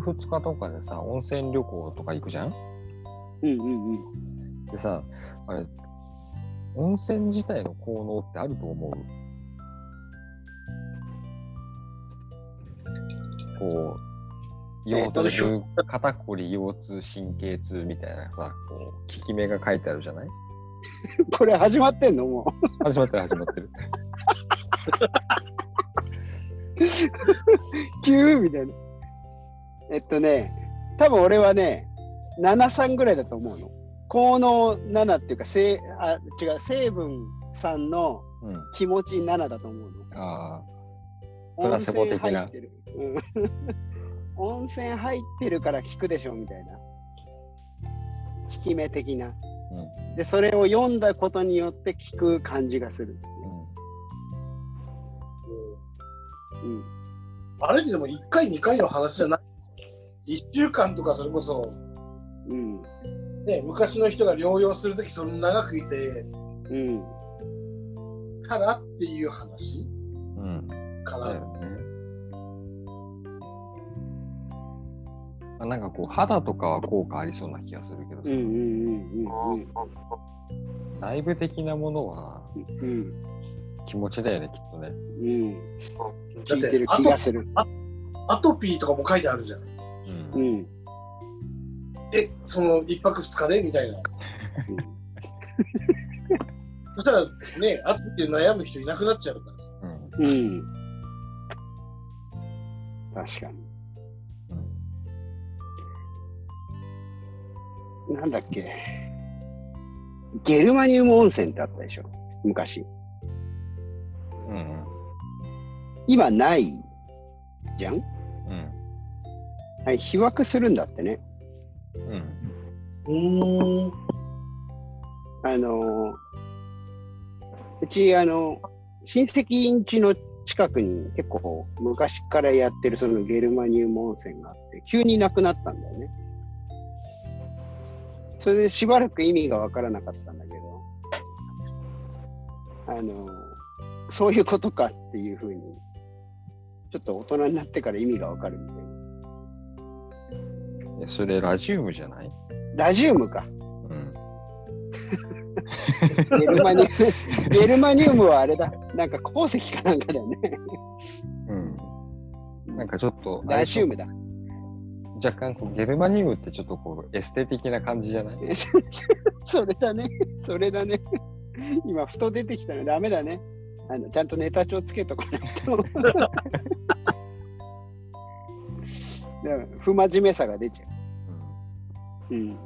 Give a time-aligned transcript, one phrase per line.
[0.00, 2.52] 泊2日とかでさ、温泉旅行とか行くじゃん？
[3.42, 4.66] うんうんうん。
[4.66, 5.02] でさ、
[5.46, 5.66] あれ、
[6.74, 8.92] 温泉自体の効能ってあると思う？
[13.58, 13.96] こ
[14.86, 20.28] う、腰えっと痛、肩こり、腰痛、神経痛みたいなさ、こう、効き目が書いてあるじゃない？
[21.36, 22.46] これ始まってんのも
[22.84, 23.70] 始まってる始まってる。
[26.76, 26.80] う、
[28.04, 28.74] 急みたいな。
[29.90, 30.52] えっとね、
[30.98, 31.86] 多分俺はね、
[32.40, 33.70] 73ぐらいだと思うの。
[34.08, 37.24] 効能7っていうか、せいあ違う、成分
[37.60, 38.54] 3のうん。
[38.74, 40.22] 気持ち7だと思うの。
[40.22, 42.70] ああ、プラセボ的な温泉入ってる。
[42.96, 43.16] うん
[44.38, 46.72] 温泉入ってるから効くでしょみたいな。
[46.74, 46.80] 効
[48.62, 49.28] き目的な。
[49.28, 50.16] うん。
[50.16, 53.18] で、それを読んだことによって効く感じがする。
[56.62, 56.84] うん。
[57.60, 59.40] あれってでも1回、2回の話じゃない。
[60.26, 61.72] 1週間とかそれこそ、
[62.48, 62.82] うん。
[63.44, 66.26] ね、昔の人が療養するときその長くいて
[66.70, 67.04] うん。
[68.42, 69.86] からっていう話？
[70.36, 70.68] うん。
[71.04, 71.26] かな。
[71.26, 71.66] だよね。
[75.58, 78.48] まあ、なんかこう、肌とかは効果ありそうな気がするけどさ、うんうんう
[79.28, 79.66] んうん
[81.00, 83.12] 内部的なものはうん
[83.86, 84.88] 気持ちだよね、きっとね。
[84.88, 85.52] うん
[86.46, 87.46] だって聞いてる気がする。
[88.28, 89.75] アトピーとかも書いてあるじゃん。
[90.06, 90.66] うんうん。
[92.12, 93.62] え、その1泊2日で？
[93.62, 93.98] みたいな。
[96.96, 97.24] そしたら
[97.60, 99.72] ね、アトピーで悩む人いなくなっちゃうからさ。
[100.18, 100.62] うんうん。
[103.14, 103.66] 確かに。
[108.14, 108.70] なんだっけ。
[110.44, 112.04] ゲルマニウム温泉ってあったでしょ？
[112.44, 112.84] 昔。
[114.48, 114.84] うんうん
[116.06, 116.66] 今ない
[117.78, 117.94] じゃん？
[117.94, 118.02] うん
[119.86, 121.20] はい、被爆するんだってね。
[121.94, 122.36] うん
[123.06, 123.92] うーん。
[125.44, 126.14] あのー
[127.82, 128.60] うち、あの、
[129.04, 130.14] 親戚ん家の
[130.46, 136.10] 近くに結構昔からやってるそのゲルマニウム温泉があって、急になくなったんだよね。
[138.40, 140.82] それでしばらく意味がわからなかったんだけど、
[142.88, 143.46] あのー
[144.10, 145.60] そういうことかっていうふうに、
[146.90, 148.85] ちょっと大人になってから意味がわかるみたいな。
[150.98, 152.30] いやそれラジウムじゃない？
[152.76, 153.44] ラジウムか。
[153.46, 153.50] う
[153.94, 154.12] ん
[156.38, 158.70] ゲルマニウム、ゲルマニウムはあれだ。
[158.94, 160.38] なんか鉱石かなんかだよね。
[161.48, 164.06] うんなんかちょっとラジウムだ。
[165.24, 168.36] 若干こうゲルマニウムってちょっとこうエステ的な感じじゃない？
[169.46, 170.08] それだね。
[170.42, 171.00] それだね。
[171.86, 173.40] 今、ふと出てきたのダメだね。
[173.88, 175.82] あのちゃんとネタ帳つけとかないと。
[179.78, 180.86] 不真面目さが出ちゃ
[182.30, 182.34] う。
[182.34, 182.58] うん。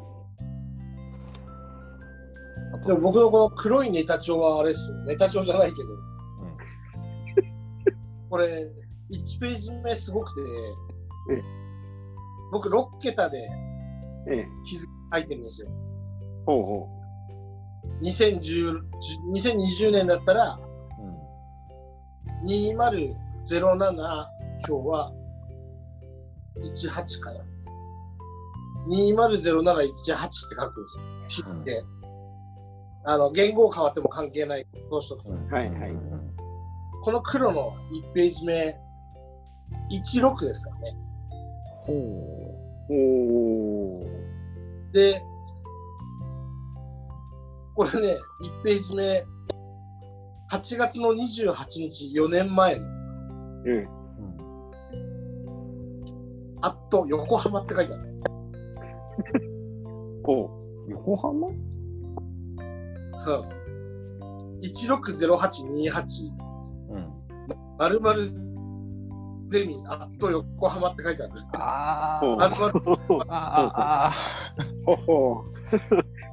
[2.72, 4.96] あとでも僕のこの黒いネタ帳はあれですよ。
[5.04, 5.88] ネタ帳じゃないけど。
[8.30, 8.70] これ、
[9.10, 10.40] 1ページ目すごくて
[11.32, 11.42] ええ、
[12.52, 13.38] 僕6桁で
[14.28, 14.48] ええ。
[14.64, 15.70] 日付書いてるんですよ。
[16.46, 17.00] ほうほ
[18.02, 18.80] 2010
[19.32, 20.58] 2020年だったら
[22.42, 23.00] うん2007
[23.46, 24.28] 今
[24.66, 25.12] 日は
[26.56, 27.40] 18かな。
[28.88, 31.04] 200718って書くんですよ。
[31.28, 31.84] 日って。
[33.04, 34.66] あの、言語変わっても関係ない。
[34.88, 36.20] この人とうんはいはいうん
[37.02, 38.78] この黒の1ページ目、
[39.90, 40.96] 16ですからね。
[41.80, 42.92] ほう。
[42.92, 44.92] おー。
[44.92, 45.22] で、
[47.74, 49.24] これね、1ページ目、
[50.52, 51.54] 8月の28
[51.88, 53.99] 日、4年前の、うん。
[56.62, 58.02] あっと横浜って書いてある。
[60.24, 60.50] ほ
[60.88, 61.48] 横浜？
[61.48, 61.54] うん。
[64.62, 66.30] 160828、
[66.90, 67.06] うん
[67.78, 68.28] まるまる
[69.48, 71.32] ゼミ、あっと横浜って書いてある。
[71.54, 72.54] ああ
[73.28, 74.12] ああ
[74.58, 74.84] う。
[74.84, 75.44] ほほう。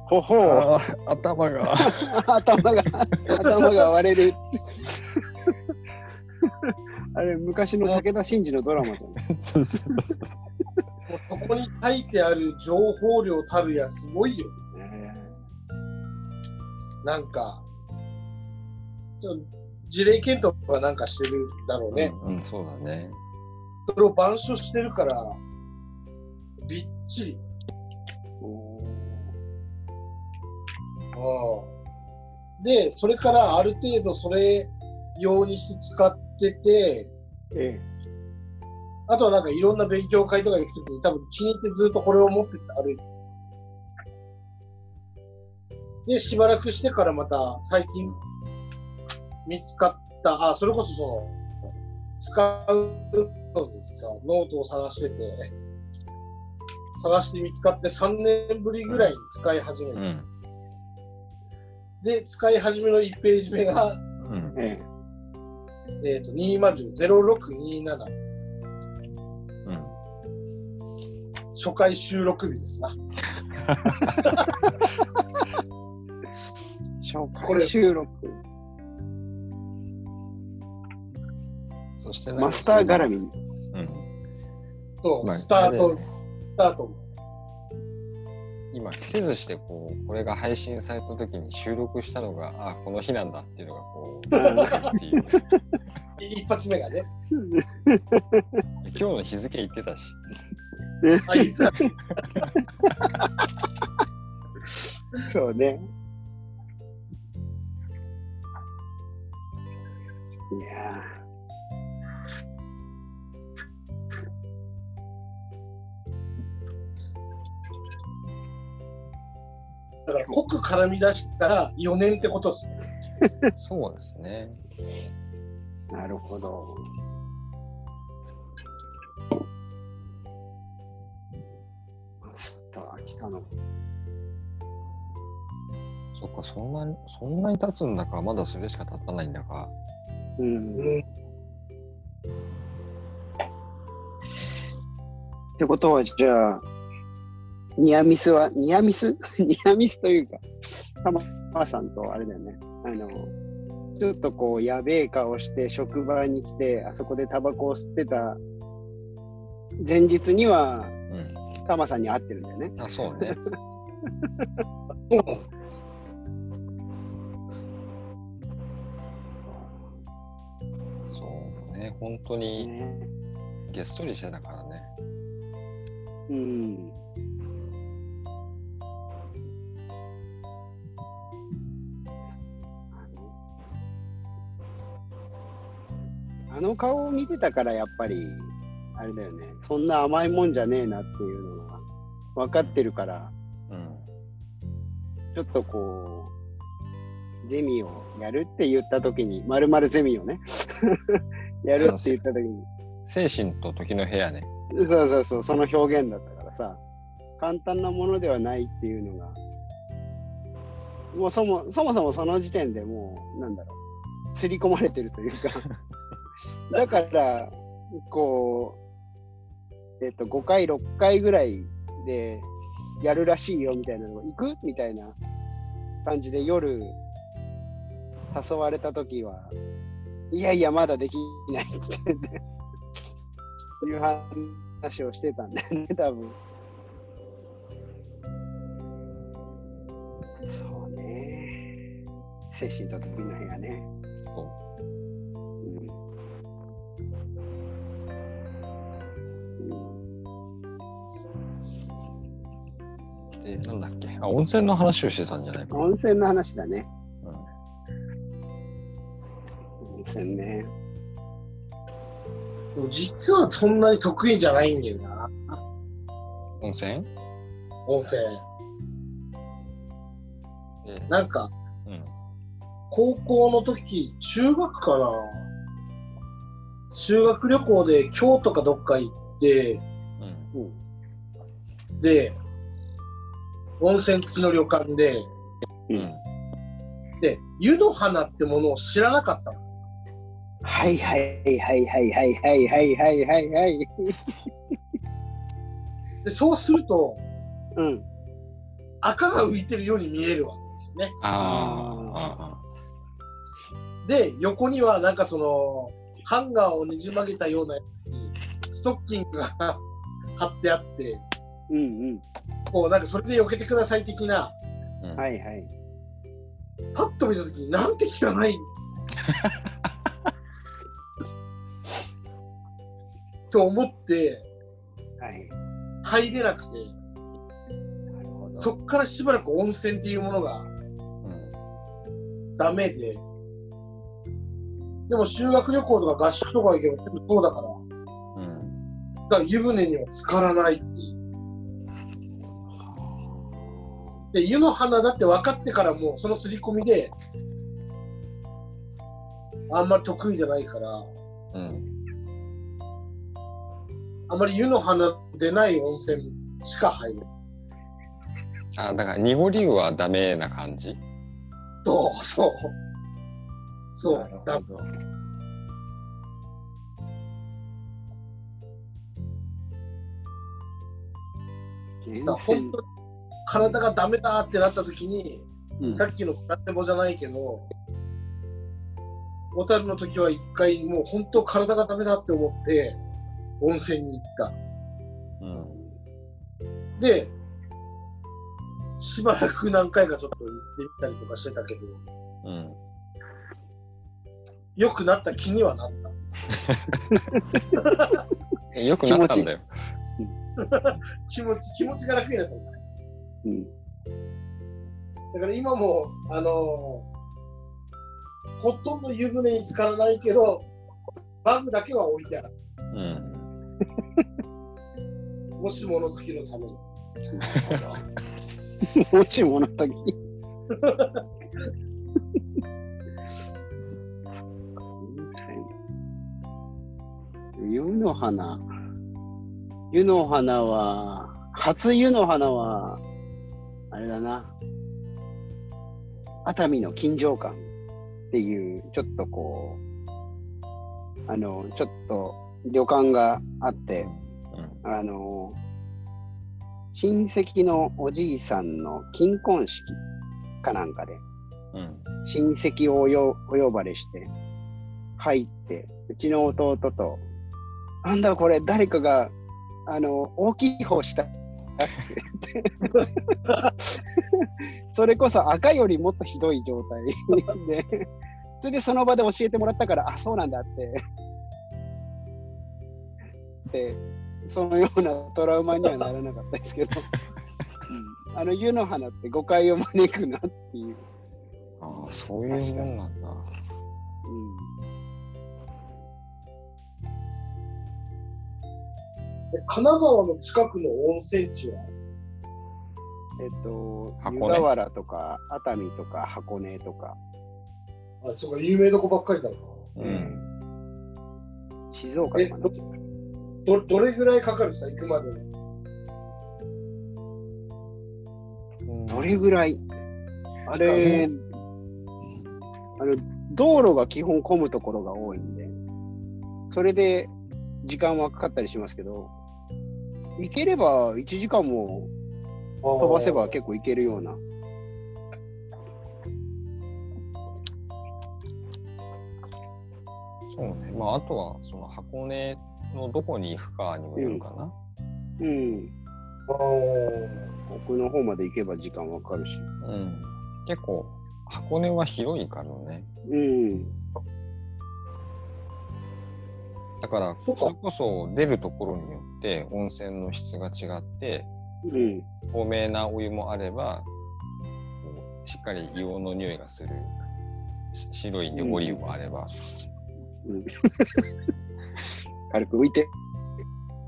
[0.08, 0.40] ほほう。
[0.40, 1.72] ああ頭が
[2.28, 2.82] 頭が、
[3.28, 4.34] 頭が割れる。
[7.14, 9.00] あれ、昔の武田真治のドラマだね。
[9.40, 10.28] そうそうそう
[11.10, 14.46] もうそこに書いてある情報量たるやすごいよ。
[17.04, 17.62] なんか、
[19.20, 19.36] ちょ
[19.88, 22.12] 事例検討がなんかしてるだろうね。
[22.24, 23.10] うん、うん、そうだね
[23.88, 25.26] それを板書してるから、
[26.68, 27.38] びっちり。
[28.42, 28.64] う
[31.74, 31.78] ん
[32.64, 34.68] で、それからある程度それ
[35.20, 37.10] 用にして使ってて、
[37.56, 37.80] え
[39.08, 43.02] あとはなんかいろんな勉強会とか行くときに多分気に入ってずっとこれを持ってって歩いて。
[46.06, 48.10] で、しばらくしてからまた最近
[49.46, 51.22] 見つかった、あ、それこそその、
[52.20, 52.74] 使う
[53.54, 55.16] のにさ、ノートを探してて、
[57.02, 60.24] 探して見つかって3年ぶりぐらいに使い始めて、うん。
[62.02, 64.54] で、使い始めの1ページ目が、うん。
[64.58, 64.97] ええ
[66.04, 67.82] えっ、と、200627、
[69.66, 69.78] うん。
[71.54, 72.94] 初回収録日ですな。
[77.12, 78.08] 紹これ介収録。
[82.00, 83.16] そしてマスター絡み。
[83.16, 83.30] うん。
[85.02, 86.96] そう、まあスタートスタートも。
[88.74, 95.24] 今、着せずして、こう、これが配信された時に収録したのが、あ、この日なんだっていうのが、こう、っていう。
[96.20, 97.04] 一発目がね。
[97.40, 100.02] 今日の日付言ってたし。
[101.28, 101.72] あ、いつだ
[105.32, 105.80] そうね。
[110.50, 111.18] いや
[120.06, 122.76] だから濃く絡み出したら4年ってことですね。
[123.58, 124.50] そうですね。
[125.88, 126.74] ー、なるほど。
[132.20, 133.42] マスター来たの。
[136.20, 139.68] そっか、そんなに、そんなに経つんだか、まだそれしか経たないんだか。
[140.38, 140.58] うん。
[140.58, 141.04] っうん。
[145.58, 146.62] てことは、じゃあ、
[147.76, 149.16] ニアミスは、ニアミス？
[149.38, 150.38] ニアミスというか、
[151.04, 152.58] たまさんとあれだよね。
[152.84, 153.08] あの、
[153.98, 158.36] ちょっとこう、やべえ顔して職場に来て、あそこでタバコを吸ってた
[159.86, 161.66] 前日には、うん。
[161.66, 162.72] タマさんに会ってるんだよね。
[162.78, 163.36] あ、そうね。
[171.06, 171.24] そ
[171.72, 171.96] うね。
[172.00, 173.00] 本当にね
[173.72, 174.82] げっそりしてたからね。
[176.30, 176.92] うん。
[186.58, 188.26] あの顔を見てたからやっぱり
[188.96, 191.80] あれだよねそんな甘いもんじゃねえなっていうのが
[192.34, 193.30] 分かってるから
[193.70, 193.96] うん。
[195.34, 196.28] ちょっとこ
[197.46, 200.40] うゼミをやるって言った時にまるまるゼミをね
[201.64, 202.62] やるって言った時に
[203.08, 204.42] 精神と時の部屋ね。
[204.70, 206.78] そうそうそう、その表現だったからさ、
[207.40, 209.32] 簡単なものではないっていうのが、
[211.16, 213.72] もうそもそもそもその時点でもう、なんだろ
[214.34, 215.48] う、刷り込まれてるというか、
[216.72, 217.50] だから、
[218.10, 218.74] こ
[220.00, 221.62] う、えっと、5回、6回ぐらい
[222.06, 222.40] で
[223.02, 225.14] やるらしいよみたいなのが、行くみたいな
[226.04, 226.80] 感じで夜、
[228.50, 229.48] 誘われた時は、
[230.30, 231.14] いやいや、まだでき
[231.52, 232.58] ないって言って。
[233.86, 236.30] いう話をしてたんだよね、多分。
[240.46, 242.04] そうね。
[242.50, 243.82] 精神と時の部屋ね。
[253.54, 253.58] う。
[253.58, 254.18] で、なんだっけ。
[254.20, 255.80] あ、温泉の話をしてたんじゃないかな。
[255.80, 256.86] 温泉の話だね。
[257.24, 257.32] うん
[259.96, 260.64] 温泉ね。
[262.74, 265.28] でも実はそんなに得意じゃないんだよな、
[266.60, 267.04] 温泉？
[267.88, 268.20] 温泉。
[270.86, 271.50] で、なんか、
[271.86, 272.04] うん。
[272.90, 275.10] 高校の時、中学かな
[276.94, 279.80] 修学旅行で京都かどっか行って、
[280.54, 280.62] うん。
[280.62, 282.00] うん。
[282.00, 282.32] で、
[283.80, 285.22] 温泉付きの旅館で、
[285.90, 286.14] うん。
[287.20, 289.58] で、湯の花ってものを知らなかったの。
[290.62, 293.78] はいはいはいはいはいはいはいはいはいはい。
[296.24, 297.16] で、そうすると、
[297.76, 298.02] うん。
[299.00, 301.12] 赤が浮いてるように見えるわけですよね。
[301.22, 302.58] ああ。
[304.08, 305.90] で、横にはなんかその、
[306.24, 307.78] ハンガーをねじ曲げたような
[308.70, 309.44] ストッキングが
[310.36, 311.18] 貼ってあって、
[311.70, 311.80] うんう
[312.14, 312.20] ん。
[312.70, 314.52] こうなんかそれで避けてください的な、
[315.02, 315.64] うんはいはい。
[316.94, 318.56] パッと見たときになんて汚い
[323.50, 324.38] と思って
[325.20, 325.48] はい。
[326.04, 326.68] 入れなくて、
[328.12, 328.56] なるほど。
[328.56, 330.68] そっからしばらく温泉っていうものがうん。
[332.56, 333.14] ダメで、
[335.08, 337.72] でも修学旅行とか合宿とか行けば全部そうだから、う
[338.46, 339.14] ん。
[339.14, 341.17] だから湯船には浸からないっていう。
[344.38, 347.10] で、湯の花だって分かってからもうその刷り込みで、
[349.72, 350.88] あんまり得意じゃないから、
[351.54, 351.84] うん。
[354.28, 356.30] あんまり湯の花でない温泉
[356.62, 357.20] しか入る。
[358.76, 360.96] あ、だから濁り湯はダメな感じ？
[361.84, 362.52] そうそう。
[363.92, 364.42] そう。
[364.46, 364.78] だど。
[372.06, 372.97] 源だ本泉当に
[373.50, 375.40] 体がダメだってなった時に、
[375.80, 377.68] うんさっきのプラテボじゃないけど、
[379.54, 382.96] 小樽の時は一回もう本当体がダメだって思って
[383.60, 384.52] 温泉に行った。
[385.40, 385.46] う
[386.96, 387.00] ん。
[387.00, 387.30] で、
[388.98, 391.80] しばらく何回かちょっと行ってみたりとかしてたけど、
[392.44, 392.74] うん。
[394.76, 396.10] 良くなった気にはなった。
[398.74, 399.60] えよくなったんだよ。
[401.30, 402.77] 気持ち、気持ちが楽になったんだね。
[403.44, 403.66] うん
[405.34, 407.18] だから今も、あのー
[408.60, 410.64] ほとんど湯船に浸からないけど、
[411.44, 412.50] バグだけは置いてある。
[412.94, 413.28] うん。
[415.62, 416.72] もしもの時のために。
[419.12, 420.14] もしもの時に。
[427.70, 428.58] 湯の花。
[429.92, 432.98] 湯の花は、初湯の花は、
[433.98, 434.44] あれだな。
[436.44, 439.76] 熱海の金城館っていう、ちょっとこ
[441.26, 442.32] う、あの、ちょっと
[442.66, 444.06] 旅館があって、
[444.84, 444.92] うん。
[444.94, 445.52] あの、
[446.94, 449.82] 親戚のおじいさんの金婚式
[450.62, 451.14] かなんかで、
[451.74, 452.24] うん。
[452.24, 453.02] 親戚を
[453.48, 454.28] お呼ばれして、
[455.16, 457.18] 入って、うちの弟と、
[458.04, 459.28] なんだこれ、誰かが、
[459.88, 461.34] あの、大きい方したって
[462.54, 463.12] 言って、
[464.92, 467.04] それこそ赤よりもっとひどい状態
[467.66, 468.08] で、
[468.60, 470.94] それでその場で教えてもらったから、あ、そうなんだって。
[473.72, 473.96] で、
[474.48, 476.90] そのようなトラウマにはならなかったですけど、
[478.30, 480.96] うんあの湯の花って誤解を招くなっていう。
[481.80, 483.28] ああ、そういうもんなんだ。
[489.52, 491.97] で神奈川の近くの温泉地は？
[493.40, 497.16] えっと、箱根湯河原とか熱海とか箱根とか、
[498.24, 499.56] あ、そうか、有名どこばっかりだな。
[499.96, 500.34] うん。
[501.92, 502.64] 静岡とかね。
[503.64, 505.52] どどれぐらいかかるんですか、行くまでに。
[509.06, 509.78] どれぐらい？
[510.70, 511.28] あれ、
[513.00, 513.16] あの、
[513.52, 515.68] 道路が基本混むところが多いんで、
[516.72, 517.28] それで
[517.84, 519.30] 時間はかかったりしますけど、
[520.38, 522.06] 行ければ1時間も
[522.82, 524.32] 飛ばせば結構行けるような。
[530.54, 530.92] そうね。
[530.92, 532.58] まあ、あとは、その箱根
[532.94, 534.72] のどこに行くかにもよるかな。
[535.40, 535.88] うん。
[536.48, 539.56] あー奥の方まで行けば時間わかるし。
[539.86, 540.22] うん。
[540.66, 541.06] 結構、
[541.46, 543.04] 箱根は広いからね。
[543.30, 543.78] うん。
[547.00, 551.44] だから、それこそ出るところによって温泉の質が違って、
[551.84, 552.22] うん。
[552.52, 554.10] 透明なお湯もあれば、こ
[555.44, 556.88] うしっかり硫黄の匂いがする
[557.92, 559.46] し白い濁り湯もあれば、
[560.46, 560.64] うん
[562.50, 563.06] 軽く浮いて、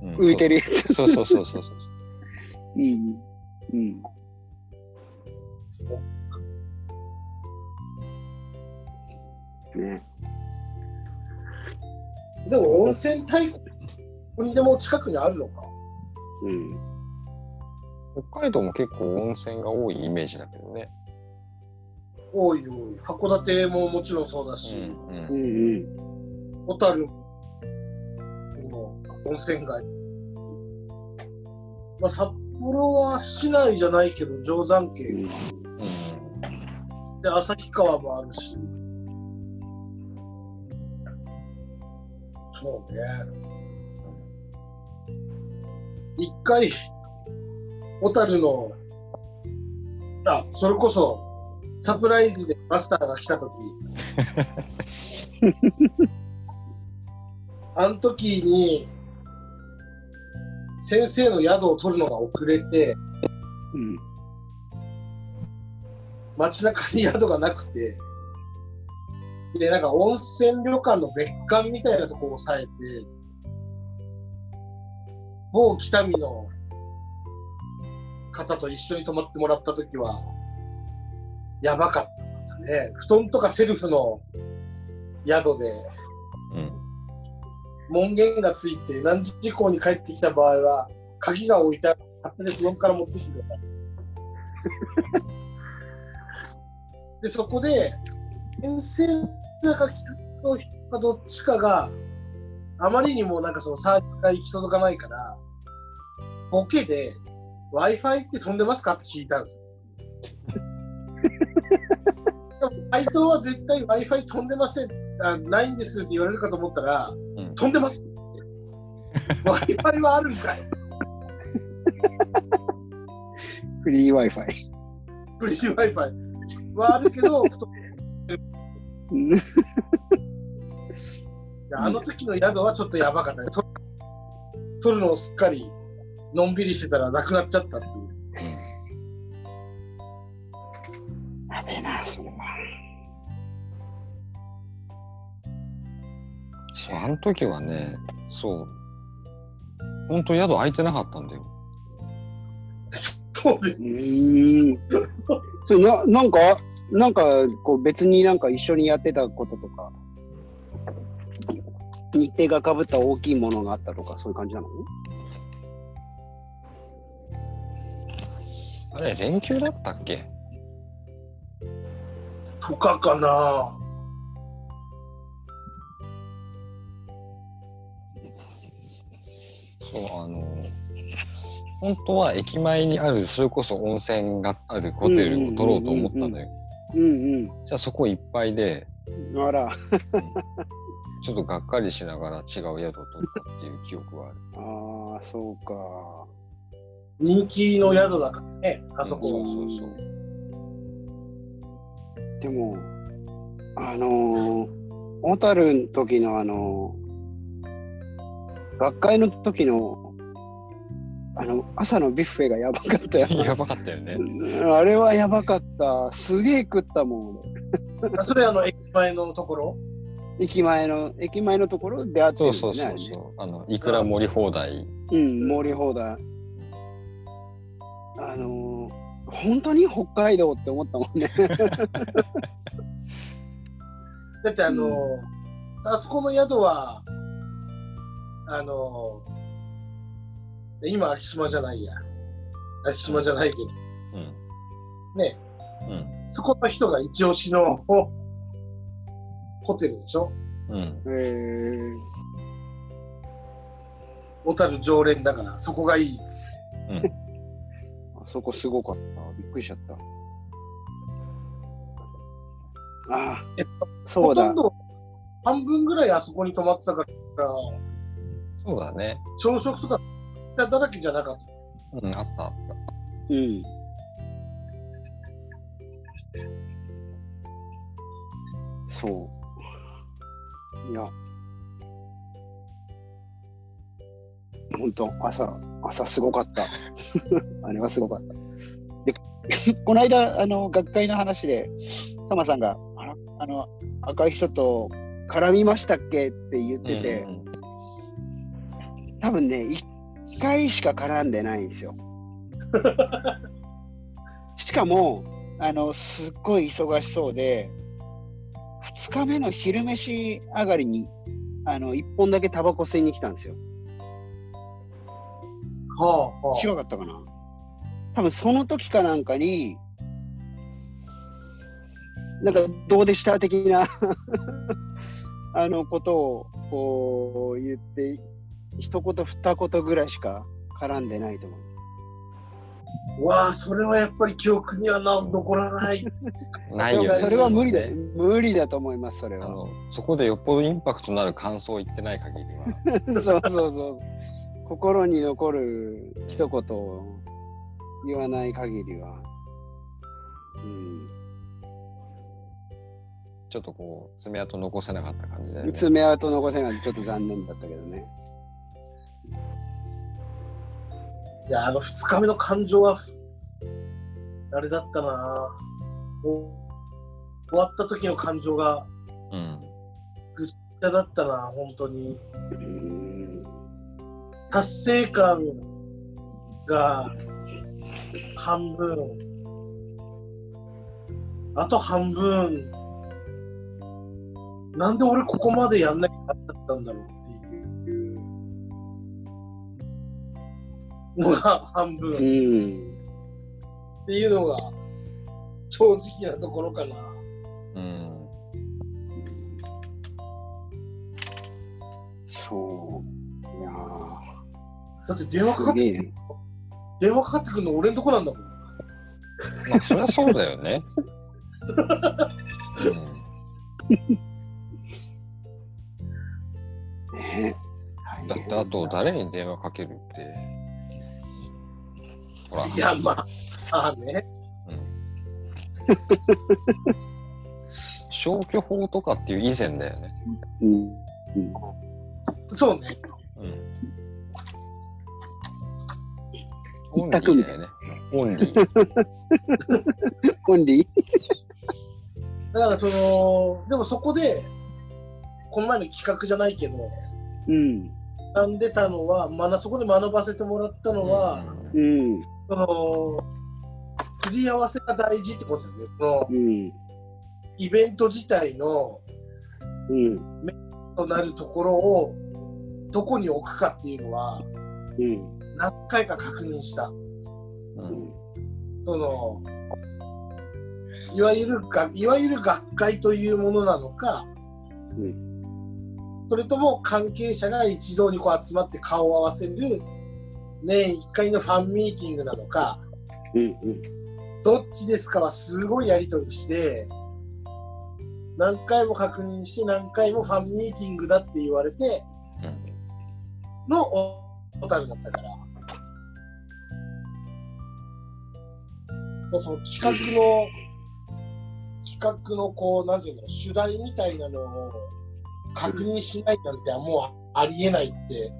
[0.03, 0.95] うん浮いてるやつ。
[0.95, 2.01] そうそうそうそうそうそう。
[2.77, 3.17] うん。
[3.73, 4.03] うん。
[9.77, 10.03] ね。
[12.49, 13.47] でも温泉大
[14.37, 15.63] 国、にでも近くにあるのか。
[16.45, 16.90] うん。
[18.13, 20.91] 北海道も結構温泉が多いイメージだけどね。
[22.33, 23.01] 多い多い。
[23.01, 25.37] 函館ももちろんそうだし、うんうう
[26.65, 26.67] ん。
[26.67, 27.07] 小樽
[28.69, 29.85] の温泉街。
[32.01, 35.35] まあ、札幌は市内じゃないけど、定山渓うんが
[37.23, 38.57] で、旭川もあるし。
[42.53, 43.01] そうね。
[46.19, 46.71] 一回、
[48.01, 48.73] 小樽の、
[50.27, 51.21] あ、それこそ、
[51.81, 53.53] サプライズでマスターが来たとき、
[57.77, 58.89] あの時に、
[60.81, 62.95] 先生の宿を取るのが遅れて、
[63.75, 63.97] うん。
[66.39, 67.99] 街中に宿がなくて、
[69.59, 72.71] で、なんか温泉旅館の別館みたいなところを押さえて、
[75.53, 76.49] 某北見の
[78.33, 80.23] 方と一緒に泊まってもらった時は、
[81.63, 82.05] やばかっ
[82.49, 82.93] たね。
[82.95, 84.21] 布団とかセルフの
[85.27, 85.71] 宿で、
[86.55, 86.73] うん。
[87.91, 92.01] 門限がついて何時以降に帰ってきた場合は、鍵が置いてある。
[92.23, 93.61] 勝手にフロントから持ってきてください。
[97.23, 97.95] で、そこで、
[98.63, 99.07] 遠征
[99.63, 101.91] だか北の人かどっちかが、
[102.79, 105.37] あまりにもなんかそのサービスが行き届かないから、
[106.51, 107.15] ボケで
[107.73, 108.95] Wi-Fi って飛んでますか？
[108.95, 109.65] って聞いたんですよ。
[112.61, 114.89] でも回答は絶対 Wi-Fi 飛んでません
[115.23, 118.11] あ、ないんですって言われるかと思ったら、うん飛んでますって
[119.49, 120.63] Wi-Fi はあるんかい
[123.83, 124.45] フリー Wi-Fi。
[125.39, 126.13] フリー Wi-Fi
[126.75, 127.43] はあるけど、
[131.77, 133.51] あの時の宿はちょっとやばかったね。
[133.51, 133.65] と
[134.83, 135.71] 取るのをすっかり
[136.35, 137.93] のんびりしてたらなくなっちゃったっていう。
[141.51, 142.35] やべえな、それは。
[146.73, 147.97] そう、あの時はね、
[148.29, 148.69] そう。
[150.09, 151.47] 本当宿空いてなかったんだよ。
[153.35, 154.79] そうでうーん。
[155.67, 156.59] それななんか、
[156.93, 157.23] なんか、
[157.65, 159.93] こう別になんか一緒にやってたこととか、
[162.13, 164.67] 日程がかぶった大きいものがあったとか、そういう感じなの？
[169.01, 170.27] あれ、連休だったっけ？
[172.61, 173.75] とかかな。
[179.91, 180.45] そう、あの、
[181.81, 186.49] 本当は駅前にある、それこそ温泉があるホテルを取ろうと思ったんだよ。
[186.49, 186.61] うん
[187.67, 188.87] じゃあそこいっぱいで、
[189.33, 189.47] うん。
[189.47, 189.71] あら、
[191.23, 194.37] ちょっとがっかりしながら違う宿を取ったっていう記憶はある。
[194.57, 196.27] ああ、そうか。
[197.21, 199.29] 人気の宿だからね、あそこ。
[199.29, 199.91] そうそうそう。
[202.41, 202.79] でも、
[203.77, 204.69] あのー、
[205.23, 210.15] 小樽の時のあのー、学会の時の、
[211.37, 213.27] あの、朝のビュッフェがやばかったよ。
[213.45, 214.17] やばかったよね。
[214.63, 216.11] あれはやばかった。
[216.13, 217.43] すげえ食ったもん、
[218.21, 219.77] それあの駅前のところ？
[220.39, 222.75] 駅前の、駅前のところであってるそう。
[222.75, 223.43] そうそうそう。
[223.43, 224.89] あの、いくら盛り放題。
[225.13, 226.17] うん、盛り放題。
[228.21, 228.91] あのー、
[229.27, 231.31] 本当に北海道って思ったもんね。
[234.45, 234.91] だってあの、
[235.87, 237.03] あそこの宿は、
[238.49, 239.23] あの、
[240.85, 241.95] 今、昭島じゃないや。
[242.87, 243.67] 昭島じゃないけど、う
[244.19, 244.35] ん。
[245.17, 245.39] ね、
[245.89, 246.31] うん。
[246.31, 247.85] そこの人が一押しの
[249.63, 250.33] ホテルでしょ？
[250.71, 251.03] うん。
[251.07, 251.97] へー
[254.45, 256.45] 小樽常連だから、そこがいいっつって
[256.89, 257.13] うん。
[257.13, 257.20] あ
[258.33, 259.01] そこすごかった。
[259.43, 259.95] びっくりしちゃった。
[263.13, 263.65] ああえ、
[264.07, 264.55] そうだほとん。
[264.55, 264.73] ど
[265.45, 267.49] 半分ぐらいあそこに泊まってたから、
[268.65, 269.19] そうだね。
[269.43, 270.01] 朝食とか
[270.57, 272.07] だらけじゃなかった。
[272.07, 272.77] うん、あったあった。
[273.31, 273.63] うん。
[278.89, 279.09] そ
[280.89, 280.91] う。
[280.93, 281.09] いや。
[284.81, 286.67] 本当朝、朝すごかった。
[287.67, 288.35] あれはすごかった。
[289.05, 291.71] で、 この間、あの、学会の話で、
[292.29, 293.69] タマさんが、あらあの、
[294.03, 294.89] 赤い人と
[295.31, 297.41] 絡みましたっけって言ってて、うんうん
[299.21, 301.95] 多分ね、1回しか絡んでないんですよ。
[304.57, 305.25] しかも、
[305.59, 307.71] あの、すっごい忙しそうで、
[308.97, 311.07] 2日目の昼飯上がりに、
[311.67, 313.55] あの、1本だけタバコ吸いに来たんですよ。
[316.07, 317.21] はあ、は違かったかな
[318.15, 319.77] 多分その時かなんかに、
[322.43, 323.87] なんか、どうでした的な
[325.55, 328.19] あのことをこう言って、
[328.79, 330.45] 一言二言ぐらいしか
[330.81, 331.71] 絡んでないと思う。
[333.27, 336.05] わあ、それはやっぱり記憶にはな残らない。
[336.73, 337.19] ないよね。
[337.19, 337.93] それは無理だね。
[338.15, 339.47] 無理だと思います、それは。
[339.47, 342.65] あの、そこでよっぽどインパクトのある感想を言ってない限りは。
[343.23, 344.20] そうそうそう。
[344.71, 347.03] 心に残る一言を
[348.07, 349.21] 言わない限りは。
[350.55, 351.09] うん。
[353.49, 355.73] ちょっとこう、爪痕残せなかった感じだよね。
[355.73, 358.07] 爪痕残せないとちょっと残念だったけどね。
[361.49, 362.97] いや、あの2日目の感情は、
[364.53, 365.49] あれだったな
[366.25, 366.49] お
[367.49, 368.87] 終わった時の感情が、
[369.33, 369.61] うん。
[370.37, 372.17] ぐっちゃだったな本当に。
[374.51, 375.41] うん達成感
[376.67, 377.15] が
[378.37, 378.97] 半分、
[381.55, 382.71] あと半分、
[384.77, 386.37] なんで俺ここまでやんなきゃなっ
[386.67, 387.07] たんだろうっ
[387.85, 388.15] ていう
[391.17, 392.11] のが半分。
[392.11, 392.17] うん。
[394.03, 394.57] っていうのが
[395.69, 396.97] 正直なところかな。
[397.77, 398.27] うん。
[402.27, 402.90] そう。
[405.11, 406.13] だって電話かかってーすげえ。
[407.01, 408.41] 電話かかってくるの俺んとこなんだもん。
[409.69, 410.81] まあ、そりゃそうだよね。
[417.13, 417.57] ね
[418.21, 420.33] うん、だって、あと、誰に電話かけるって。
[422.49, 423.27] ほら、いや、まあ、
[423.73, 424.25] ああね。
[424.69, 425.97] うん、
[428.11, 430.15] 消去法とかっていう以前だよね。
[430.63, 430.89] うん。
[432.53, 432.97] そうね。
[436.95, 437.69] 一択みたいオンリーだよね。
[438.13, 439.07] オンリー。
[440.49, 440.87] オンリー
[442.53, 444.45] だからその、でもそこで、
[445.51, 446.75] この前の企画じゃないけど、
[447.49, 447.91] うん。
[448.35, 452.23] 学んでたのは、学そこで学ばせてもらったのは、うん。
[452.49, 453.21] その、
[454.23, 455.85] すり合わせが大事ってことですよね。
[455.99, 456.73] そのうん。
[457.59, 459.01] イベント自体の
[459.89, 460.47] うん。
[460.97, 462.15] となるところを
[462.91, 464.43] どこに置くかっていうのは
[464.99, 465.40] うん。
[465.61, 466.85] 何回か確認した。
[466.89, 468.11] うん
[468.87, 469.43] その
[471.15, 474.25] いわゆるがいわゆる学会というものなのか、
[474.97, 479.83] うそれとも関係者が一堂にこう集まって顔を合わせる
[480.63, 482.81] 年1回のファンミーティングなのか
[483.35, 483.43] うん。
[483.43, 483.83] うん。
[484.43, 486.89] どっちですかはすごいやり取りして
[488.39, 492.03] 何回も確認して何回もファンミーティングだって言われて
[492.43, 495.50] うんの小樽だったから。
[499.39, 500.47] その企画の、
[501.85, 504.71] 企画のこう、なんていうの、主題みたいなのを
[505.55, 508.33] 確認しないなんてもうありえないって、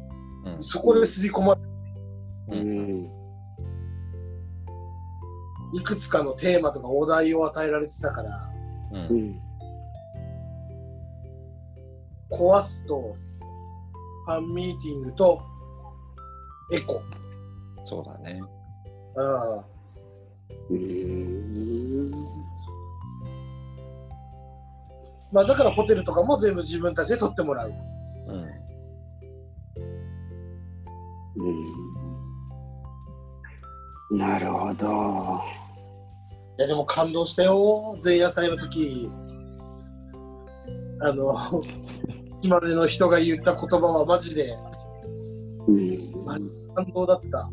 [0.45, 1.61] うんそこで刷り込まれ
[2.59, 3.11] うん。
[5.73, 8.49] いくつかのテーマとかお題を与えられてたから、
[8.93, 9.37] うんうん。
[12.31, 13.17] 壊すと、
[14.27, 15.41] ファンミーティングと
[16.73, 17.03] エコ。
[17.85, 18.41] そうだね。
[19.17, 19.80] うん
[20.71, 22.11] うん。
[25.33, 27.73] まあ、だからホテルとかも全部自分たちで取ってもらう。
[28.29, 28.61] うん
[34.11, 34.19] うん。
[34.19, 35.41] なるほど。
[36.59, 39.09] いやでも感動したよ、前夜祭の時。
[41.01, 41.63] あの、
[42.43, 44.55] 島根の人が言った言葉はマジで
[45.69, 45.99] うん。
[46.75, 47.49] 感動だった。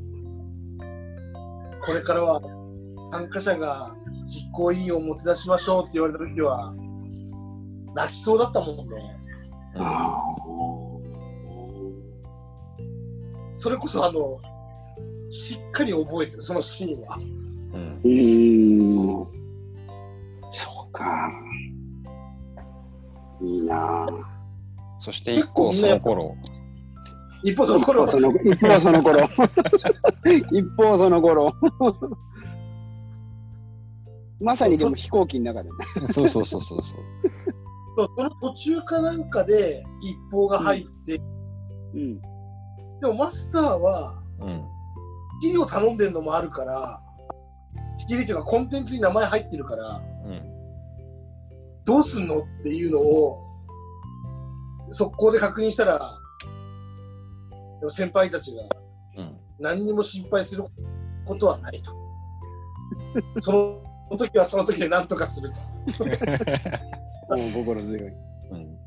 [1.86, 2.42] これからは
[3.12, 6.74] 参加者が実行委員をもて出しましょうって言われた時は、
[7.96, 8.84] 泣きそうだったもんね。
[9.76, 10.22] あ
[13.54, 14.40] それこそあの、
[15.30, 17.18] しっかり覚えてる、そのシーンは。
[17.74, 19.26] うんーうん。
[20.52, 21.32] そうか。
[23.42, 24.08] いいな。
[25.00, 26.36] そして一方その頃、
[27.44, 29.30] 一方その頃はその一方その頃。
[30.52, 31.54] 一方その頃。
[34.40, 35.76] まさにでも飛行機の中でね。
[36.10, 37.04] そうそうそうそうそう。
[37.98, 41.20] そうその途中かなんかで一報が入って、
[41.94, 42.22] うん。
[43.02, 44.64] でもマスターはうん
[45.42, 47.02] 仕切りを頼んでるのもあるから、
[47.98, 50.42] 仕切りというかコンテンツに名前入ってるから、うん
[51.86, 53.40] どうすんのっていうのを
[54.92, 56.20] 速攻で確認したら、
[57.80, 58.64] でも先輩たちが
[59.18, 60.66] うん何にも心配する
[61.26, 61.92] ことはないと。
[63.42, 63.84] その
[64.16, 65.60] 時はその時で何とかすると。
[67.36, 68.02] もう心強い。
[68.52, 68.78] うん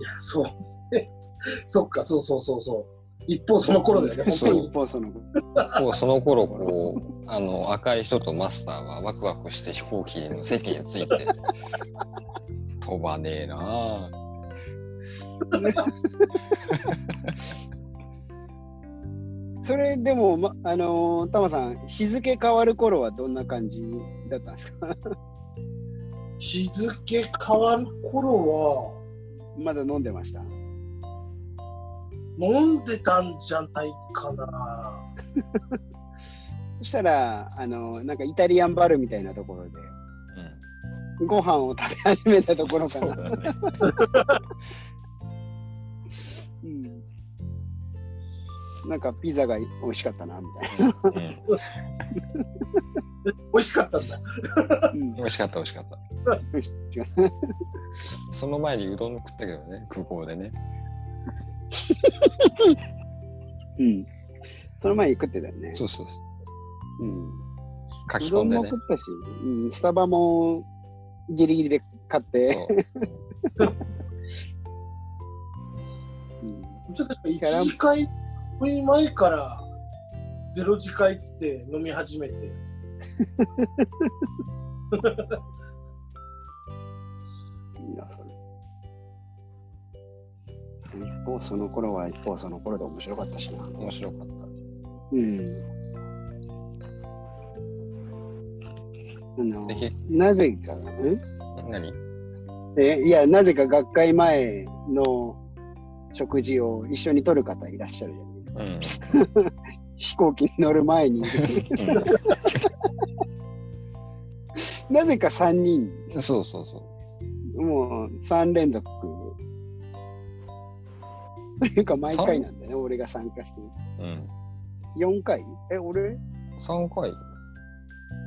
[0.00, 0.46] いや、そう。
[1.66, 2.84] そっか、そうそうそうそう。
[3.26, 4.72] 一方その頃だよね、本当に一。
[4.72, 5.24] 方その頃。
[5.78, 11.26] こうその頃こうあの赤い人とマスターはワクワクして飛行機の席について
[12.80, 14.10] 飛ばねえなあ
[19.68, 23.82] それでも、ま、あのー、タマさん、日付変わる頃はどんな感じ
[24.30, 24.96] だったんですか？
[26.40, 28.94] 日付変わる頃は、
[29.58, 30.40] まだ飲んでました？
[32.40, 35.04] 飲んでたんじゃないかな。
[36.78, 39.70] そしたら、あのー、なんかイタリアンバルみたいなところで、
[41.26, 43.16] ご飯を食べ始めたところかな。
[48.88, 50.68] なんかピザが美味しかったなみたい
[51.04, 51.38] うん
[53.52, 54.20] 美味しかったんだ。
[55.16, 55.98] 美味しかった、美味しかった。
[56.52, 60.52] 美味しかったその前にうどん食ったけどね、空港でね。
[63.78, 64.06] うん。
[64.78, 65.74] その前に食ってたよね。
[65.74, 66.12] そうそうそ
[67.04, 67.06] う。
[67.06, 67.30] うん。
[68.10, 68.94] 書き込んでねうどんも食。
[68.94, 69.02] ったし、
[69.42, 70.64] うん、スタバも
[71.30, 72.56] ギリギリで買って、
[76.94, 78.08] ちょっと1次会
[78.60, 79.60] 前から
[80.50, 82.34] ゼロ次会っつって飲み始めて。
[87.78, 88.30] いいな、それ。
[90.96, 93.68] 一方、その頃は一方、その頃で面白かったしな。
[93.78, 94.34] 面白かった。
[95.12, 95.40] うん。
[99.38, 99.66] あの
[100.10, 100.84] なぜか、ん
[101.70, 101.92] 何？
[102.76, 105.36] えいや、なぜか学会前の
[106.12, 108.27] 食事を一緒に取る方いらっしゃるじゃないですか。
[108.54, 108.80] うん。
[109.96, 111.22] 飛行機に乗る前に。
[114.90, 116.82] なぜか3人、うんそうそうそ
[117.54, 117.62] う。
[117.62, 118.84] もう3連続。
[121.60, 123.60] というか、毎回なんだよね、俺が参加して。
[123.98, 124.28] うん。
[124.96, 125.44] 4回？
[125.72, 126.16] え、俺
[126.58, 127.12] ？3回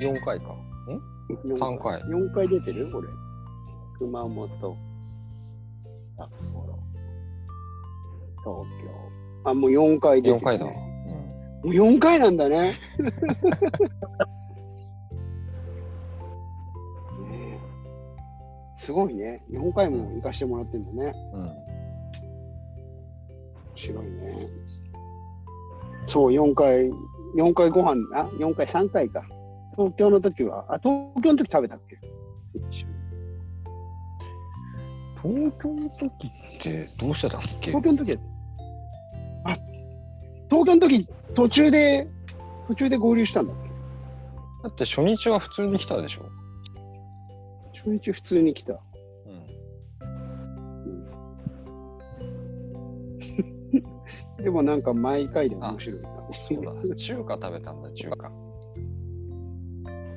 [0.02, 0.56] ?4 回か。
[1.58, 2.92] 三回4回出てる？
[2.96, 3.08] 俺。
[3.98, 4.50] 熊本、
[6.18, 6.80] 札幌、
[8.40, 9.21] 東京。
[9.44, 10.66] あ、もう4回出てる、4回だ。
[10.66, 10.72] も
[11.64, 12.60] う4回なんだね。
[12.60, 12.76] ね
[17.28, 17.60] え
[18.76, 19.44] すごいね。
[19.52, 21.14] 4回も行かしてもらってんだね。
[21.34, 21.42] うん。
[21.42, 21.48] うん。
[21.48, 21.56] 面
[23.76, 24.38] 白いね。
[26.08, 26.90] そう、4回、
[27.38, 29.24] 4回ご飯、あ、4回、3回か。
[29.78, 31.98] 東京の時は、あ、東京の時食べたっけ？
[35.22, 37.72] 東京の時ってどうしてたっけ？
[37.72, 38.18] 東京の時は、
[39.44, 39.56] あ、
[40.50, 42.08] 東京の時、途中で、
[42.68, 43.70] 途中で合流したんだっけ
[44.64, 46.30] だって初日は普通に来たでしょ。
[47.74, 48.74] 初日普通に来た。
[48.74, 48.76] う
[49.30, 49.48] ん。
[54.44, 56.10] でもなんか毎回で面白いな。
[56.32, 56.96] そうだ。
[56.96, 58.32] 中華食べたんだ、中華。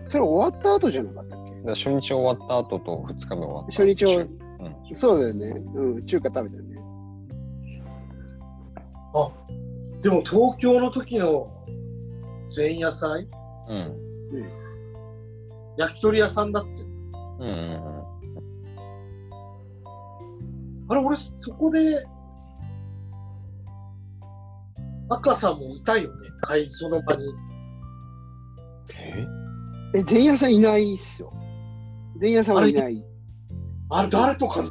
[0.08, 1.50] それ終わった後じゃなかったっけ？
[1.66, 3.72] ら初日終わった後と2日目終わった。
[3.72, 4.28] 初日を中
[4.94, 5.46] そうだよね。
[5.74, 6.73] うん、中華食べたよね。
[9.14, 9.30] あ
[10.02, 11.50] でも東京の時の
[12.54, 13.28] 前夜祭？
[13.68, 14.00] うん。
[15.76, 16.70] 焼き鳥屋さんだって。
[16.70, 18.04] うんうんうん。
[20.88, 22.04] あれ、俺、そこで、
[25.08, 27.24] 赤さんもいたよね、会その場に。
[28.94, 29.26] え？
[29.98, 31.32] え、前夜さんいないっすよ。
[32.20, 33.04] 前夜さんはいない。
[33.90, 34.62] あれ、誰とか、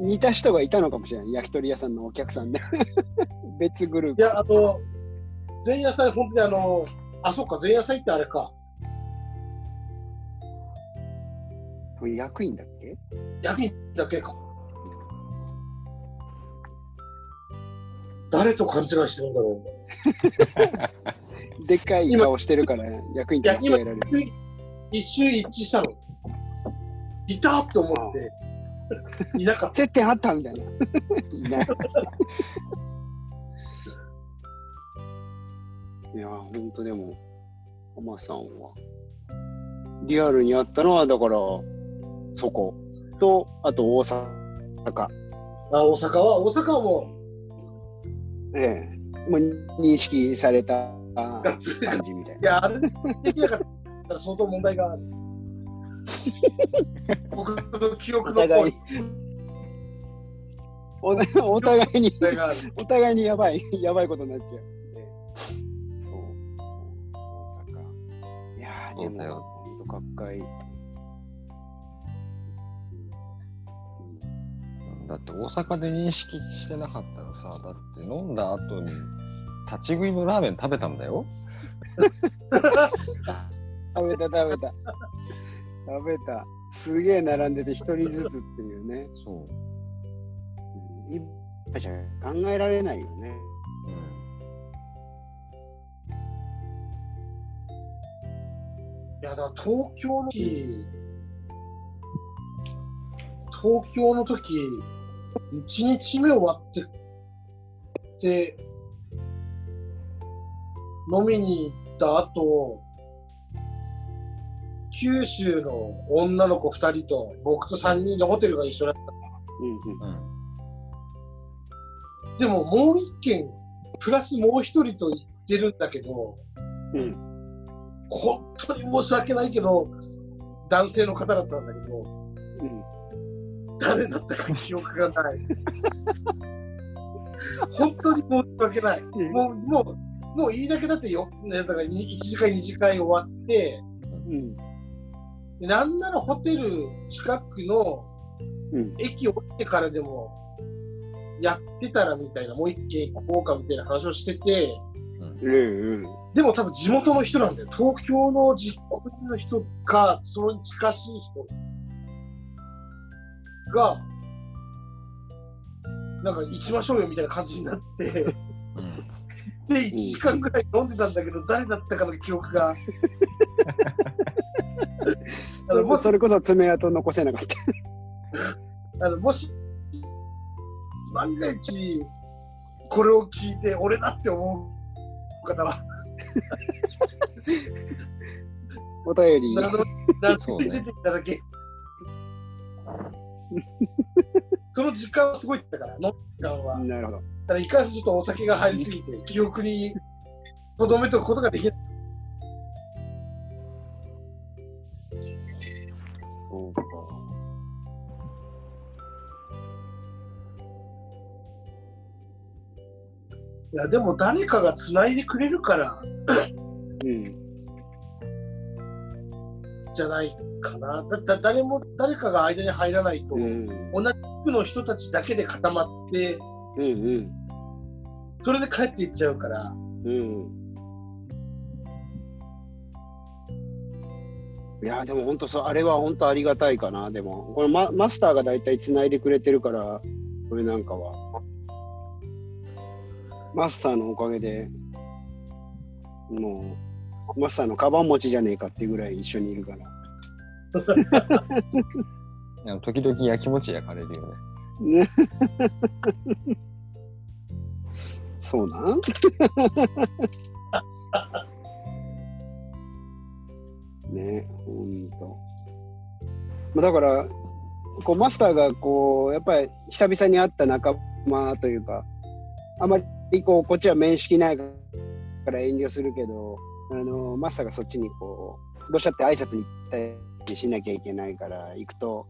[0.00, 1.32] 似た人がいたのかもしれない。
[1.32, 2.60] 焼き鳥屋さんのお客さんで。
[3.58, 4.22] 別グループ。
[4.22, 4.78] いや、あの、
[5.66, 6.84] 前夜祭、本当にあの、
[7.22, 8.50] あ、そっか、前夜祭ってあれか。
[12.00, 12.96] これ役員だっけ？
[13.42, 14.34] 役員だけか。
[18.32, 19.62] 誰と勘違いしてるんだろ
[21.68, 24.00] でっかい顔してるから役員と間違えられる。
[24.10, 24.20] う。
[24.90, 25.92] 一瞬一致したの。
[27.28, 28.32] いたって思って、
[29.38, 29.76] いなかった。
[29.76, 30.62] 接点あったみたいな。
[31.32, 31.66] いない。
[36.14, 37.14] いや、ほんとでも、
[37.94, 38.44] 浜さんは、
[40.04, 41.36] リアルにあったのは、だから、
[42.34, 42.74] そこ
[43.18, 44.16] と、あと大阪。
[44.84, 47.10] あ大阪は、大阪はも
[48.54, 49.30] ええ。
[49.30, 49.40] もう
[49.80, 50.92] 認識された。
[51.14, 53.58] 感じみたいいや、あれできなかっ
[54.08, 55.02] たら相当問題がある。
[57.30, 58.74] 僕の記憶の方に互い、
[61.02, 62.12] おお互いに。
[62.78, 65.08] お互いにやばい、 やばいことになっちゃうんで。
[65.34, 66.22] そう。
[67.12, 68.58] 大阪。
[68.58, 70.40] いやー、でも、ほんと、学会。
[75.08, 78.92] だって大阪で認識してなかったらさ、だって飲んだ後に
[79.66, 81.26] 立ち食いのラーメン食べたんだよ。
[83.94, 84.72] 食べた、食べた。
[85.86, 86.44] 食べた。
[86.72, 89.08] すげえ並んでて、一人ずつっていうね。
[89.24, 89.34] そう。
[89.34, 89.72] うん
[91.72, 91.92] 今じゃ
[92.22, 93.32] 考えられないよね。
[99.22, 100.86] いや、だから東京の時、
[103.62, 104.42] 東京の時、
[105.54, 106.84] 1日目終わって、
[108.20, 108.56] で、
[111.12, 112.80] 飲みに行った後、
[115.00, 115.72] 九州の
[116.10, 119.00] 女の子2人と僕と3人のホテルが一緒だった。
[119.00, 120.14] うんうん
[122.32, 122.38] うん。
[122.38, 123.48] でももう1軒、
[124.00, 126.36] プラスもう1人と言ってるんだけど、
[126.94, 127.32] うん
[128.10, 129.88] 本当に申し訳ないけど、
[130.68, 132.82] 男性の方だったんだけど、うん
[133.78, 135.40] 誰だったか記憶がない。
[137.72, 139.00] 本当に申し訳ない。
[139.00, 141.28] うんもう、もう、もういいだけだってよ。
[141.42, 143.82] ね、だから1次会、2次会終わって、
[144.28, 144.71] うん
[145.62, 148.04] なんならホテル近くの
[148.72, 150.30] うん駅降りてからでも
[151.40, 154.74] やってたらみたいな、もう一軒行こうかみたいな話をしてて、
[155.42, 157.68] うんうんでも多分地元の人なんだよ。
[157.76, 161.46] 東京の実行人の人か、それに近しい人
[163.74, 163.98] が、
[166.24, 169.76] なんか行きましょうよみたいな感じになって、で、うん。
[169.76, 172.74] 1時間ぐらい飲んでたんだけど、誰だったかの記憶が。
[175.70, 179.06] あのもしそれこそ爪痕残せなかった。
[179.06, 179.48] あのもし、
[181.14, 182.00] 万が一、
[182.88, 184.70] これを聞いて、俺だって思
[185.44, 185.82] う方は、
[189.06, 189.54] お便り。
[189.54, 189.78] なの
[190.22, 191.40] なそうね出ていただけ。
[194.74, 196.78] その時間はすごいったから、飲む時間は。
[196.78, 197.22] なるほど。
[197.46, 199.94] ただ、いかんせんちょっとお酒が入りすぎて、記憶に
[200.78, 201.74] 留めておくことができない。
[213.74, 216.02] いや、でも誰かが繋いでくれるから
[217.04, 217.42] うん。
[219.94, 221.06] じゃないかな。
[221.10, 223.66] だって誰も、誰かが間に入らないと、うん。
[223.92, 226.38] 同じ区の人たちだけで固まって、
[226.76, 226.86] うんう
[227.20, 227.32] ん。
[228.42, 229.72] それで帰っていっちゃうから、
[230.04, 230.62] うん。
[234.82, 237.10] いや、でも本当そう、あれは本当ありがたいかな。
[237.10, 240.00] でも、これママスターが大体つないでくれてるから、
[240.48, 241.42] これなんかは。
[243.54, 244.68] マスターのおかげで、
[246.30, 246.76] も
[247.36, 249.78] う、マスターのカバン持ちじゃねえかっていうぐらい一緒にいるから。
[252.64, 254.22] いや時々焼きもち焼かれるよ
[254.80, 255.00] ね。
[255.00, 255.08] ね
[258.40, 259.00] そうなん？
[264.14, 265.36] ねほんと。
[266.74, 267.26] まあだから、
[268.04, 270.94] こうマスターがこう、やっぱり久々に会った仲
[271.26, 272.04] 間というか、
[272.80, 273.04] あまり
[273.40, 274.64] こう、こっちは面識ないか
[275.46, 276.56] ら遠慮するけど、
[276.90, 282.26] あのマスターがそっちにこう、どうしたって挨拶に行ったりしなきゃいけないから行くと、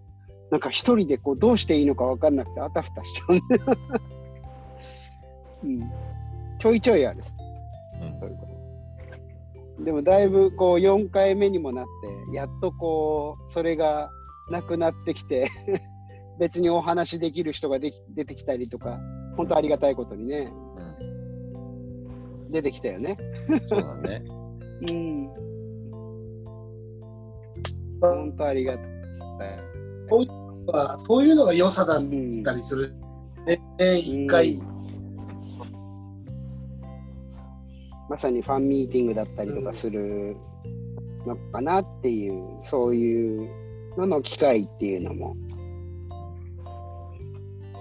[0.53, 3.41] なんか一人でこうどうしていいのか分かんなくてあたふたしちゃう
[5.65, 5.81] うん、
[6.59, 7.21] ちょいちょいある
[8.03, 8.21] うん。
[8.21, 8.53] そう
[9.85, 11.87] でもだいぶこう4回目にもなっ
[12.31, 14.11] てやっとこうそれが
[14.51, 15.49] なくなってきて
[16.39, 19.01] 別にお話できる人ができ出てきたりとか
[19.37, 20.51] 本当ありがたいことにね
[22.53, 23.17] 出てきたよね
[23.69, 24.25] そうだね。
[24.89, 25.31] うん
[28.01, 28.87] 本当ありがたい
[30.67, 32.95] まあそういうのが良さだっうんたりする。
[33.47, 34.63] ね、ね一回、
[38.09, 40.37] まさにファンミーティングだったりとかする
[41.27, 43.51] のかなっていう、そういう
[43.97, 45.37] のの機会っていうのも。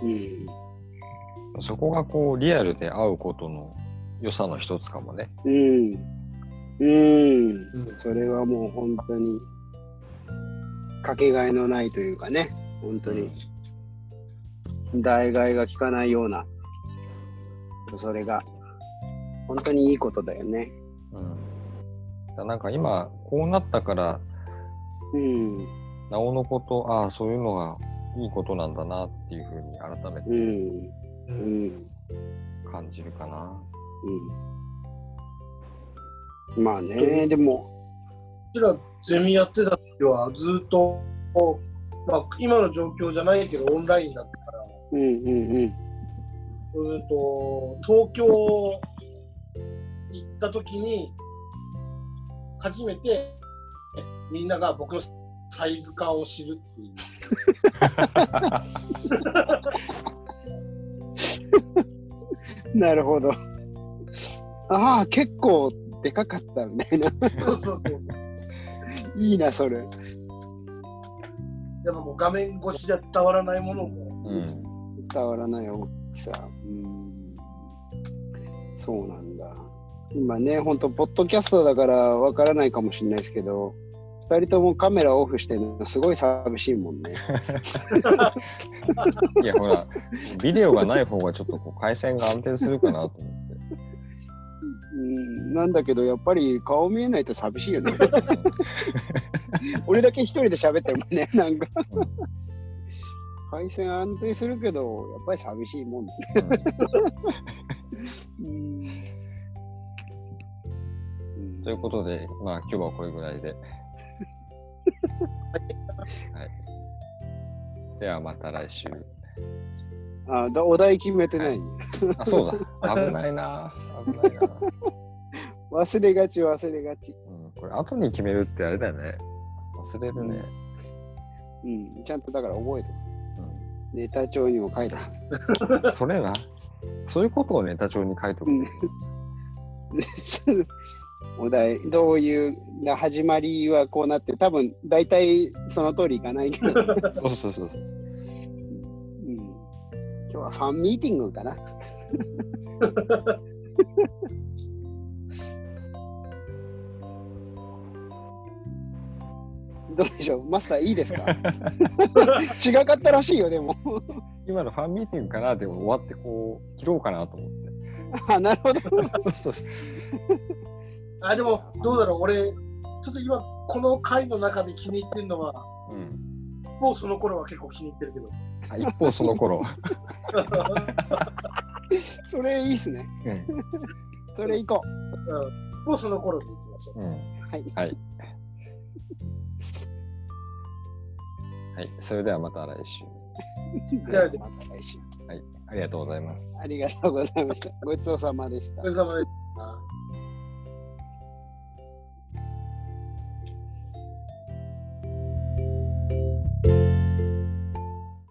[0.02, 0.48] うん。
[1.62, 3.76] そこがこうリアルで会うことの
[4.22, 5.30] 良さの一つかもね。
[5.46, 5.96] うん。
[6.80, 7.50] うん。
[7.50, 9.40] うんそれはもう本当に、
[11.04, 12.50] かけがえのないというかね、
[12.82, 13.32] 本当に、
[14.96, 16.46] 代替えが効かないような、
[17.98, 18.42] それが、
[19.48, 20.72] 本当にいいことだよね。
[22.40, 22.48] うん。
[22.48, 24.20] なんか今、こうなったから、
[25.14, 25.58] うん。
[26.10, 27.78] なおのこと、ああ、そういうのが
[28.18, 30.34] いいことなんだなっていうふうに改めうてん。
[30.34, 30.92] う
[31.30, 31.92] うんん。
[32.72, 33.71] 感じるかな。
[34.04, 34.12] う
[36.60, 36.64] ん。
[36.64, 37.70] まあね、でも、
[38.54, 41.02] うちらゼミやってた時はずっと、
[42.08, 45.74] まあ、今の状況じゃないけどオンラインだったから、うんうんうん。
[46.74, 48.80] うんと東京行
[50.26, 51.12] った時に
[52.60, 53.34] 初めて
[54.32, 55.02] みんなが僕の
[55.52, 56.96] サイズ感を知るっていう。
[62.80, 63.32] なるほど。
[64.72, 67.12] ああ、結構でかかったみたいな。
[67.40, 68.18] そうそうそうそう。
[69.20, 69.78] いいな、それ。
[69.78, 69.88] やっ
[71.86, 74.46] ぱもう画面越しじゃ伝わらないものも、うん。
[75.08, 76.32] 伝わらない大きさ。
[76.66, 77.12] うん。
[78.76, 79.56] そうなんだ。
[80.14, 83.76] 今ね、本当ポッドキャストだからわからないかもしれないですけど、
[84.30, 87.12] 二人ともカメラオフしてるのすごい寂しいもんね。
[89.44, 89.86] いや、ほら、
[90.42, 93.41] ビデオがない方がちょっとこう回線が安定するかなと思って。
[95.32, 97.94] うん、なんだけど、やっぱり顔見えないと寂しいよね。
[99.88, 101.68] 俺だけ一人で喋ってるもんね、なんか。
[103.52, 106.14] 回線安定するけど、やっぱり寂しいもんね。
[108.40, 109.04] うん
[111.64, 113.54] ということで、まあ今日はこれぐらいで。
[113.54, 113.56] は
[117.96, 118.00] い。
[118.00, 118.88] ではまた来週。
[120.28, 121.60] あだお題決めてない、
[122.18, 122.46] あ、そう
[122.82, 122.96] だ。
[122.96, 123.74] 危ないな。
[124.06, 124.42] 危ないな。
[125.72, 127.16] 忘れがち、忘れがち。
[127.28, 129.18] うん、これ後に決めるってあれだよね。
[129.96, 130.44] 忘れるね。
[131.64, 132.96] うん、ちゃんとだから覚えてる。
[133.94, 135.10] ネタ帳にも書いた。
[135.86, 136.34] うん、それな。
[137.08, 138.52] そういうことをネタ帳に書いとく。
[138.52, 138.68] うん
[141.38, 147.70] お題、どういうな始まりはこうなって、多分大体その通りいかないけど、うん、そうそうそう。
[150.32, 151.56] 今日はファンミーティングかな。
[159.96, 161.26] どうでしょう、マスターいいですか？
[162.66, 163.76] 違かったらしいよ、でも。
[164.48, 168.34] 今のファンミーティングかなでも終わってこう切ろうかなと思って。
[168.34, 168.80] あ、なるほど。
[169.22, 169.68] そうそうそう。
[171.22, 172.54] あ、でも、どうだろう、俺、ちょ
[173.12, 175.54] っと今、この回の中で気に入ってるのは、
[175.92, 176.20] うん。
[176.82, 178.30] もうその頃は結構気に入ってるけど。
[178.70, 179.62] あ一方その頃。
[182.30, 183.06] それいいっすね。
[183.26, 183.46] うん。
[184.36, 184.88] それいこう
[185.32, 187.00] ん、もうその頃でいきましょう。
[187.00, 187.12] うん。
[187.12, 187.18] う。
[187.52, 187.72] はい。
[187.76, 187.98] はい。
[191.82, 191.90] はい。
[192.00, 193.04] それではまた来週。
[194.12, 194.98] ではまた来週。
[195.28, 195.44] はい。
[195.68, 196.58] ありがとうございます。
[196.62, 197.72] ありがとうございました。
[197.84, 198.88] ごちそうさまでしたお疲。
[198.90, 199.28] れ様です。